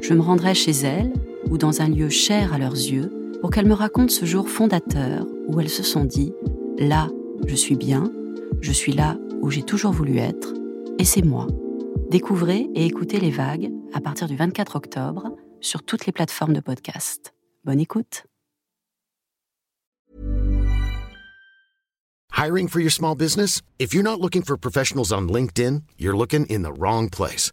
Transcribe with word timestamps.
Je 0.00 0.14
me 0.14 0.20
rendrai 0.20 0.54
chez 0.54 0.72
elles 0.72 1.12
ou 1.50 1.58
dans 1.58 1.82
un 1.82 1.88
lieu 1.88 2.08
cher 2.08 2.54
à 2.54 2.58
leurs 2.58 2.74
yeux 2.74 3.12
pour 3.40 3.50
qu'elles 3.50 3.68
me 3.68 3.74
racontent 3.74 4.12
ce 4.12 4.24
jour 4.24 4.48
fondateur 4.48 5.26
où 5.48 5.60
elles 5.60 5.68
se 5.68 5.82
sont 5.82 6.04
dit⁇ 6.04 6.32
Là, 6.88 7.08
je 7.46 7.54
suis 7.54 7.76
bien, 7.76 8.10
je 8.60 8.72
suis 8.72 8.92
là 8.92 9.18
où 9.42 9.50
j'ai 9.50 9.62
toujours 9.62 9.92
voulu 9.92 10.18
être, 10.18 10.54
et 10.98 11.04
c'est 11.04 11.24
moi. 11.24 11.46
Découvrez 12.10 12.68
et 12.74 12.86
écoutez 12.86 13.20
les 13.20 13.30
vagues 13.30 13.70
à 13.92 14.00
partir 14.00 14.26
du 14.26 14.36
24 14.36 14.76
octobre 14.76 15.36
sur 15.60 15.82
toutes 15.82 16.06
les 16.06 16.12
plateformes 16.12 16.54
de 16.54 16.60
podcast. 16.60 17.34
Bonne 17.64 17.80
écoute. 17.80 18.24
Hiring 22.36 22.68
for 22.68 22.80
your 22.80 22.90
small 22.90 23.14
business? 23.14 23.60
If 23.78 23.92
you're 23.92 24.02
not 24.02 24.18
looking 24.18 24.42
for 24.42 24.56
professionals 24.56 25.12
on 25.12 25.28
LinkedIn, 25.28 25.82
you're 25.98 26.16
looking 26.16 26.46
in 26.46 26.62
the 26.62 26.72
wrong 26.72 27.10
place. 27.10 27.52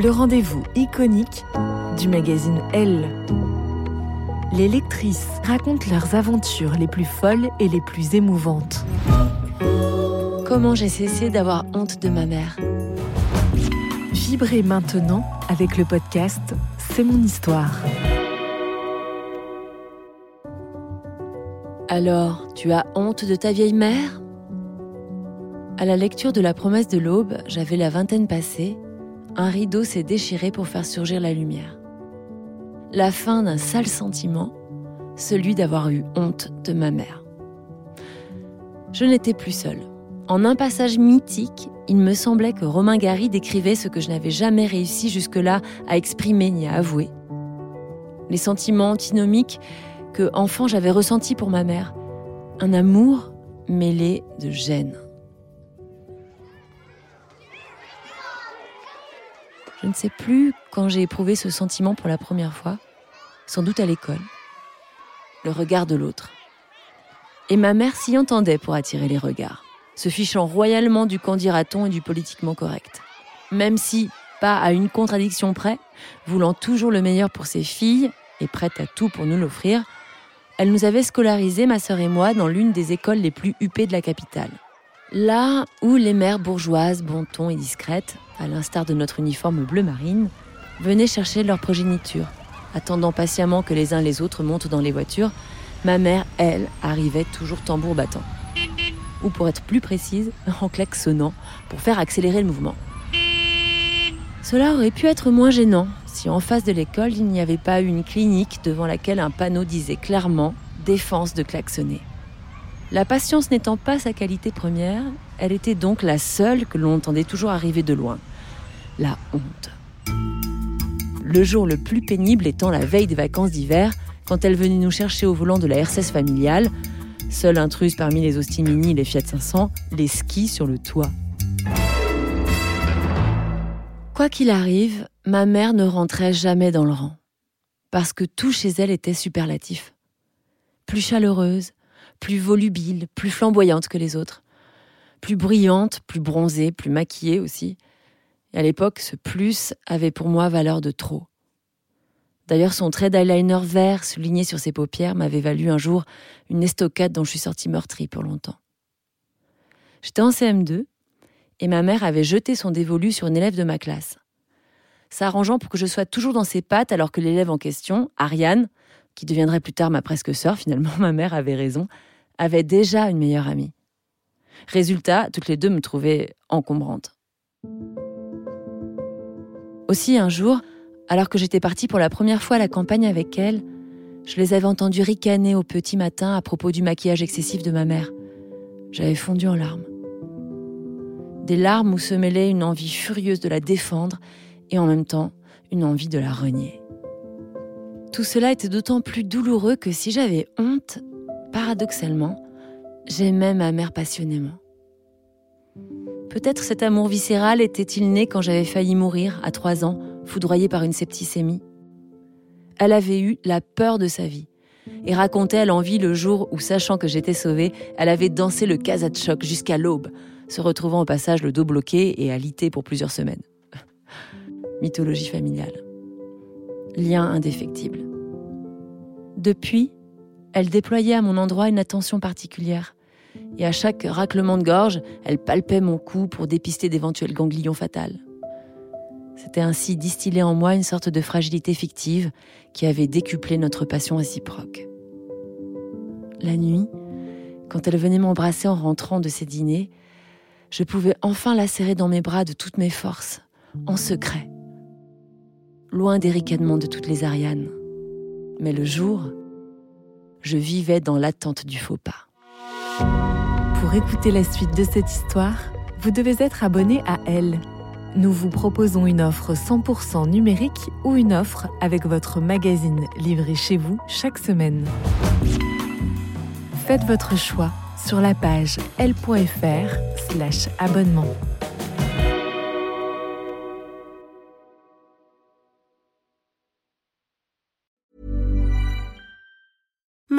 le 0.00 0.10
rendez-vous 0.10 0.62
iconique 0.76 1.44
du 1.98 2.08
magazine 2.08 2.62
Elle. 2.72 3.06
Les 4.52 4.66
lectrices 4.66 5.28
racontent 5.44 5.90
leurs 5.90 6.14
aventures 6.14 6.72
les 6.78 6.86
plus 6.86 7.04
folles 7.04 7.50
et 7.60 7.68
les 7.68 7.82
plus 7.82 8.14
émouvantes. 8.14 8.86
Comment 10.46 10.74
j'ai 10.74 10.88
cessé 10.88 11.28
d'avoir 11.28 11.66
honte 11.74 12.00
de 12.00 12.08
ma 12.08 12.24
mère 12.24 12.56
Vibrez 14.12 14.62
maintenant 14.62 15.22
avec 15.50 15.76
le 15.76 15.84
podcast 15.84 16.54
C'est 16.78 17.04
mon 17.04 17.22
histoire. 17.22 17.78
Alors, 21.88 22.48
tu 22.54 22.72
as 22.72 22.86
honte 22.94 23.26
de 23.26 23.34
ta 23.34 23.52
vieille 23.52 23.74
mère? 23.74 24.22
À 25.76 25.84
la 25.84 25.96
lecture 25.96 26.32
de 26.32 26.40
La 26.40 26.54
promesse 26.54 26.88
de 26.88 26.98
l'aube, 26.98 27.36
j'avais 27.46 27.76
la 27.76 27.90
vingtaine 27.90 28.26
passée, 28.26 28.78
un 29.36 29.48
rideau 29.48 29.84
s'est 29.84 30.02
déchiré 30.02 30.50
pour 30.50 30.66
faire 30.66 30.84
surgir 30.84 31.20
la 31.20 31.32
lumière. 31.32 31.78
La 32.92 33.10
fin 33.10 33.42
d'un 33.42 33.58
sale 33.58 33.86
sentiment, 33.86 34.52
celui 35.16 35.54
d'avoir 35.54 35.90
eu 35.90 36.04
honte 36.16 36.50
de 36.64 36.72
ma 36.72 36.90
mère. 36.90 37.24
Je 38.92 39.04
n'étais 39.04 39.34
plus 39.34 39.52
seule. 39.52 39.80
En 40.28 40.44
un 40.44 40.56
passage 40.56 40.98
mythique, 40.98 41.68
il 41.88 41.96
me 41.96 42.14
semblait 42.14 42.52
que 42.52 42.64
Romain 42.64 42.96
Gary 42.96 43.28
décrivait 43.28 43.74
ce 43.74 43.88
que 43.88 44.00
je 44.00 44.08
n'avais 44.08 44.30
jamais 44.30 44.66
réussi 44.66 45.08
jusque-là 45.08 45.60
à 45.88 45.96
exprimer 45.96 46.50
ni 46.50 46.66
à 46.66 46.74
avouer. 46.74 47.08
Les 48.30 48.36
sentiments 48.36 48.90
antinomiques 48.90 49.60
que, 50.12 50.30
enfant, 50.32 50.68
j'avais 50.68 50.90
ressentis 50.90 51.34
pour 51.34 51.50
ma 51.50 51.64
mère. 51.64 51.94
Un 52.60 52.72
amour 52.72 53.32
mêlé 53.68 54.22
de 54.40 54.50
gêne. 54.50 54.94
Ne 59.90 59.94
sais 59.94 60.10
plus 60.10 60.54
quand 60.70 60.88
j'ai 60.88 61.02
éprouvé 61.02 61.36
ce 61.36 61.50
sentiment 61.50 61.94
pour 61.94 62.08
la 62.08 62.18
première 62.18 62.54
fois, 62.54 62.78
sans 63.46 63.62
doute 63.62 63.80
à 63.80 63.86
l'école. 63.86 64.20
Le 65.44 65.50
regard 65.50 65.86
de 65.86 65.94
l'autre. 65.94 66.30
Et 67.48 67.56
ma 67.56 67.74
mère 67.74 67.96
s'y 67.96 68.16
entendait 68.16 68.58
pour 68.58 68.74
attirer 68.74 69.08
les 69.08 69.18
regards 69.18 69.64
se 70.00 70.08
fichant 70.08 70.46
royalement 70.46 71.04
du 71.04 71.18
candidaton 71.18 71.84
et 71.84 71.90
du 71.90 72.00
politiquement 72.00 72.54
correct. 72.54 73.02
Même 73.50 73.76
si, 73.76 74.08
pas 74.40 74.58
à 74.58 74.72
une 74.72 74.88
contradiction 74.88 75.52
près, 75.52 75.78
voulant 76.26 76.54
toujours 76.54 76.90
le 76.90 77.02
meilleur 77.02 77.30
pour 77.30 77.44
ses 77.44 77.62
filles 77.62 78.10
et 78.40 78.46
prête 78.46 78.80
à 78.80 78.86
tout 78.86 79.10
pour 79.10 79.26
nous 79.26 79.36
l'offrir, 79.36 79.84
elle 80.58 80.72
nous 80.72 80.86
avait 80.86 81.02
scolarisés, 81.02 81.66
ma 81.66 81.78
sœur 81.78 82.00
et 82.00 82.08
moi, 82.08 82.32
dans 82.32 82.48
l'une 82.48 82.72
des 82.72 82.92
écoles 82.92 83.18
les 83.18 83.30
plus 83.30 83.54
huppées 83.60 83.86
de 83.86 83.92
la 83.92 84.00
capitale. 84.00 84.50
Là 85.12 85.64
où 85.82 85.96
les 85.96 86.14
mères 86.14 86.38
bourgeoises, 86.38 87.02
bon 87.02 87.24
ton 87.24 87.50
et 87.50 87.56
discrètes, 87.56 88.16
à 88.38 88.46
l'instar 88.46 88.84
de 88.84 88.94
notre 88.94 89.18
uniforme 89.18 89.64
bleu 89.64 89.82
marine, 89.82 90.28
venaient 90.80 91.06
chercher 91.06 91.42
leur 91.42 91.58
progéniture. 91.58 92.26
Attendant 92.74 93.12
patiemment 93.12 93.62
que 93.62 93.74
les 93.74 93.92
uns 93.92 94.02
les 94.02 94.22
autres 94.22 94.44
montent 94.44 94.68
dans 94.68 94.80
les 94.80 94.92
voitures, 94.92 95.32
ma 95.84 95.98
mère, 95.98 96.26
elle, 96.38 96.68
arrivait 96.82 97.26
toujours 97.32 97.60
tambour 97.60 97.94
battant 97.94 98.22
ou 99.22 99.30
pour 99.30 99.48
être 99.48 99.62
plus 99.62 99.80
précise, 99.80 100.30
en 100.60 100.68
klaxonnant, 100.68 101.32
pour 101.68 101.80
faire 101.80 101.98
accélérer 101.98 102.40
le 102.40 102.46
mouvement. 102.46 102.74
Cela 104.42 104.72
aurait 104.74 104.90
pu 104.90 105.06
être 105.06 105.30
moins 105.30 105.50
gênant 105.50 105.86
si 106.06 106.28
en 106.28 106.40
face 106.40 106.64
de 106.64 106.72
l'école 106.72 107.12
il 107.12 107.26
n'y 107.26 107.40
avait 107.40 107.58
pas 107.58 107.80
une 107.80 108.02
clinique 108.02 108.60
devant 108.64 108.86
laquelle 108.86 109.20
un 109.20 109.30
panneau 109.30 109.64
disait 109.64 109.96
clairement 109.96 110.54
Défense 110.84 111.34
de 111.34 111.42
klaxonner. 111.42 112.00
La 112.92 113.04
patience 113.04 113.50
n'étant 113.50 113.76
pas 113.76 113.98
sa 113.98 114.12
qualité 114.12 114.50
première, 114.50 115.02
elle 115.38 115.52
était 115.52 115.74
donc 115.74 116.02
la 116.02 116.18
seule 116.18 116.66
que 116.66 116.78
l'on 116.78 116.94
entendait 116.94 117.24
toujours 117.24 117.50
arriver 117.50 117.82
de 117.82 117.94
loin. 117.94 118.18
La 118.98 119.16
honte. 119.32 119.70
Le 121.22 121.44
jour 121.44 121.66
le 121.66 121.76
plus 121.76 122.00
pénible 122.00 122.46
étant 122.46 122.70
la 122.70 122.84
veille 122.84 123.06
des 123.06 123.14
vacances 123.14 123.52
d'hiver, 123.52 123.92
quand 124.24 124.44
elle 124.44 124.56
venait 124.56 124.78
nous 124.78 124.90
chercher 124.90 125.26
au 125.26 125.34
volant 125.34 125.58
de 125.58 125.66
la 125.66 125.78
RCS 125.78 126.10
familiale, 126.10 126.68
Seule 127.30 127.58
intruse 127.58 127.94
parmi 127.94 128.22
les 128.22 128.38
Ostimini 128.38 128.90
et 128.90 128.94
les 128.94 129.04
Fiat 129.04 129.20
500, 129.20 129.70
les 129.92 130.08
skis 130.08 130.48
sur 130.48 130.66
le 130.66 130.78
toit. 130.78 131.10
Quoi 134.14 134.28
qu'il 134.28 134.50
arrive, 134.50 135.06
ma 135.24 135.46
mère 135.46 135.72
ne 135.72 135.84
rentrait 135.84 136.32
jamais 136.32 136.72
dans 136.72 136.84
le 136.84 136.90
rang. 136.90 137.16
Parce 137.92 138.12
que 138.12 138.24
tout 138.24 138.50
chez 138.50 138.70
elle 138.78 138.90
était 138.90 139.14
superlatif. 139.14 139.94
Plus 140.86 141.00
chaleureuse, 141.00 141.70
plus 142.20 142.38
volubile, 142.38 143.06
plus 143.14 143.30
flamboyante 143.30 143.88
que 143.88 143.98
les 143.98 144.16
autres. 144.16 144.42
Plus 145.20 145.36
brillante, 145.36 146.00
plus 146.06 146.20
bronzée, 146.20 146.72
plus 146.72 146.90
maquillée 146.90 147.40
aussi. 147.40 147.76
Et 148.52 148.58
à 148.58 148.62
l'époque, 148.62 149.00
ce 149.00 149.16
plus 149.16 149.74
avait 149.86 150.10
pour 150.10 150.28
moi 150.28 150.48
valeur 150.48 150.80
de 150.80 150.90
trop. 150.90 151.24
D'ailleurs, 152.46 152.72
son 152.72 152.90
trait 152.90 153.10
d'eyeliner 153.10 153.60
vert 153.62 154.04
souligné 154.04 154.42
sur 154.44 154.58
ses 154.58 154.72
paupières 154.72 155.14
m'avait 155.14 155.40
valu 155.40 155.70
un 155.70 155.78
jour 155.78 156.04
une 156.48 156.62
estocade 156.62 157.12
dont 157.12 157.22
je 157.22 157.30
suis 157.30 157.38
sortie 157.38 157.68
meurtrie 157.68 158.08
pour 158.08 158.22
longtemps. 158.22 158.56
J'étais 160.02 160.22
en 160.22 160.30
CM2 160.30 160.84
et 161.60 161.68
ma 161.68 161.82
mère 161.82 162.02
avait 162.02 162.24
jeté 162.24 162.56
son 162.56 162.70
dévolu 162.70 163.12
sur 163.12 163.28
une 163.28 163.36
élève 163.36 163.56
de 163.56 163.64
ma 163.64 163.78
classe. 163.78 164.16
S'arrangeant 165.10 165.58
pour 165.58 165.70
que 165.70 165.78
je 165.78 165.86
sois 165.86 166.06
toujours 166.06 166.32
dans 166.32 166.44
ses 166.44 166.62
pattes 166.62 166.92
alors 166.92 167.12
que 167.12 167.20
l'élève 167.20 167.50
en 167.50 167.58
question, 167.58 168.10
Ariane, 168.16 168.68
qui 169.14 169.26
deviendrait 169.26 169.60
plus 169.60 169.72
tard 169.72 169.90
ma 169.90 170.02
presque 170.02 170.34
sœur, 170.34 170.56
finalement 170.56 170.90
ma 170.98 171.12
mère 171.12 171.34
avait 171.34 171.54
raison, 171.54 171.86
avait 172.40 172.62
déjà 172.62 173.10
une 173.10 173.18
meilleure 173.18 173.48
amie. 173.48 173.70
Résultat, 174.66 175.28
toutes 175.30 175.46
les 175.46 175.58
deux 175.58 175.68
me 175.68 175.82
trouvaient 175.82 176.34
encombrante. 176.48 177.12
Aussi 179.88 180.16
un 180.16 180.30
jour, 180.30 180.62
alors 181.08 181.28
que 181.28 181.36
j'étais 181.36 181.60
partie 181.60 181.86
pour 181.86 181.98
la 181.98 182.08
première 182.08 182.42
fois 182.42 182.56
à 182.56 182.58
la 182.58 182.68
campagne 182.68 183.06
avec 183.06 183.38
elle, 183.38 183.62
Je 184.26 184.36
les 184.36 184.52
avais 184.52 184.66
entendus 184.66 185.00
ricaner 185.00 185.54
au 185.54 185.62
petit 185.62 185.96
matin 185.96 186.36
à 186.36 186.42
propos 186.42 186.72
du 186.72 186.82
maquillage 186.82 187.22
excessif 187.22 187.62
de 187.62 187.70
ma 187.70 187.86
mère. 187.86 188.10
J'avais 188.92 189.14
fondu 189.14 189.48
en 189.48 189.54
larmes. 189.54 189.84
Des 191.46 191.56
larmes 191.56 191.94
où 191.94 191.98
se 191.98 192.14
mêlait 192.14 192.50
une 192.50 192.62
envie 192.62 192.90
furieuse 192.90 193.40
de 193.40 193.48
la 193.48 193.60
défendre 193.60 194.20
et 194.70 194.78
en 194.78 194.86
même 194.86 195.06
temps 195.06 195.32
une 195.72 195.84
envie 195.84 196.08
de 196.08 196.18
la 196.18 196.32
renier. 196.32 196.82
Tout 198.12 198.24
cela 198.24 198.52
était 198.52 198.68
d'autant 198.68 199.00
plus 199.00 199.24
douloureux 199.24 199.74
que 199.74 199.90
si 199.90 200.10
j'avais 200.10 200.48
honte, 200.58 201.00
paradoxalement, 201.52 202.42
j'aimais 203.06 203.54
ma 203.54 203.72
mère 203.72 203.92
passionnément. 203.92 204.58
Peut-être 206.30 206.62
cet 206.62 206.82
amour 206.82 207.08
viscéral 207.08 207.60
était-il 207.60 208.12
né 208.12 208.26
quand 208.26 208.40
j'avais 208.40 208.64
failli 208.64 208.94
mourir 208.94 209.40
à 209.42 209.50
trois 209.50 209.84
ans, 209.84 209.98
foudroyée 210.24 210.68
par 210.68 210.84
une 210.84 210.92
septicémie. 210.92 211.60
Elle 212.78 212.92
avait 212.92 213.20
eu 213.20 213.36
la 213.44 213.60
peur 213.60 213.98
de 213.98 214.06
sa 214.06 214.26
vie 214.26 214.46
et 215.04 215.14
racontait 215.14 215.58
à 215.58 215.64
l'envie 215.64 215.98
le 215.98 216.14
jour 216.14 216.48
où, 216.52 216.58
sachant 216.58 216.98
que 216.98 217.08
j'étais 217.08 217.32
sauvée, 217.32 217.72
elle 217.98 218.08
avait 218.08 218.28
dansé 218.28 218.66
le 218.66 218.78
choc 219.14 219.42
jusqu'à 219.42 219.76
l'aube, 219.76 220.08
se 220.48 220.60
retrouvant 220.60 221.00
au 221.00 221.04
passage 221.04 221.42
le 221.42 221.52
dos 221.52 221.64
bloqué 221.64 222.22
et 222.22 222.32
alité 222.32 222.70
pour 222.70 222.84
plusieurs 222.84 223.10
semaines. 223.10 223.42
Mythologie 224.82 225.28
familiale. 225.28 225.84
Lien 226.96 227.24
indéfectible. 227.24 228.00
Depuis, 229.36 229.90
elle 230.52 230.68
déployait 230.68 231.14
à 231.14 231.22
mon 231.22 231.36
endroit 231.36 231.68
une 231.68 231.78
attention 231.78 232.20
particulière, 232.20 232.94
et 233.58 233.66
à 233.66 233.72
chaque 233.72 234.04
raclement 234.08 234.58
de 234.58 234.64
gorge, 234.64 235.00
elle 235.24 235.38
palpait 235.38 235.80
mon 235.80 235.98
cou 235.98 236.26
pour 236.26 236.46
dépister 236.46 236.88
d'éventuels 236.88 237.32
ganglions 237.32 237.74
fatals. 237.74 238.18
C'était 239.36 239.60
ainsi 239.60 239.96
distillé 239.96 240.42
en 240.42 240.54
moi 240.54 240.74
une 240.74 240.82
sorte 240.82 241.08
de 241.08 241.20
fragilité 241.20 241.72
fictive 241.72 242.30
qui 242.74 242.86
avait 242.86 243.06
décuplé 243.06 243.56
notre 243.56 243.84
passion 243.84 244.16
réciproque. 244.16 244.86
La 246.40 246.56
nuit, 246.56 246.86
quand 247.68 247.86
elle 247.86 247.96
venait 247.96 248.18
m'embrasser 248.18 248.68
en 248.68 248.74
rentrant 248.74 249.20
de 249.20 249.28
ses 249.28 249.46
dîners, 249.46 249.90
je 250.70 250.84
pouvais 250.84 251.14
enfin 251.22 251.54
la 251.54 251.66
serrer 251.66 251.94
dans 251.94 252.08
mes 252.08 252.20
bras 252.20 252.44
de 252.44 252.52
toutes 252.52 252.78
mes 252.78 252.90
forces, 252.90 253.40
en 253.86 253.96
secret, 253.96 254.50
loin 255.90 256.18
des 256.18 256.30
ricanements 256.30 256.78
de 256.78 256.86
toutes 256.86 257.06
les 257.06 257.24
Arianes. 257.24 257.68
Mais 258.60 258.72
le 258.72 258.84
jour, 258.84 259.32
je 260.42 260.56
vivais 260.56 261.00
dans 261.00 261.16
l'attente 261.16 261.66
du 261.66 261.78
faux 261.78 261.96
pas. 261.96 262.26
Pour 263.80 263.94
écouter 263.94 264.30
la 264.30 264.44
suite 264.44 264.76
de 264.76 264.84
cette 264.84 265.10
histoire, 265.10 265.56
vous 266.00 266.10
devez 266.10 266.36
être 266.38 266.64
abonné 266.64 267.02
à 267.06 267.18
Elle. 267.26 267.58
Nous 268.16 268.32
vous 268.32 268.50
proposons 268.50 269.06
une 269.06 269.20
offre 269.20 269.54
100% 269.54 270.28
numérique 270.28 270.90
ou 271.04 271.16
une 271.16 271.32
offre 271.32 271.68
avec 271.80 272.06
votre 272.06 272.40
magazine 272.40 273.06
livré 273.18 273.54
chez 273.54 273.76
vous 273.76 273.98
chaque 274.08 274.38
semaine. 274.38 274.84
Faites 276.86 277.04
votre 277.04 277.36
choix 277.36 277.70
sur 277.96 278.20
la 278.20 278.34
page 278.34 278.78
l.fr/slash 278.98 280.68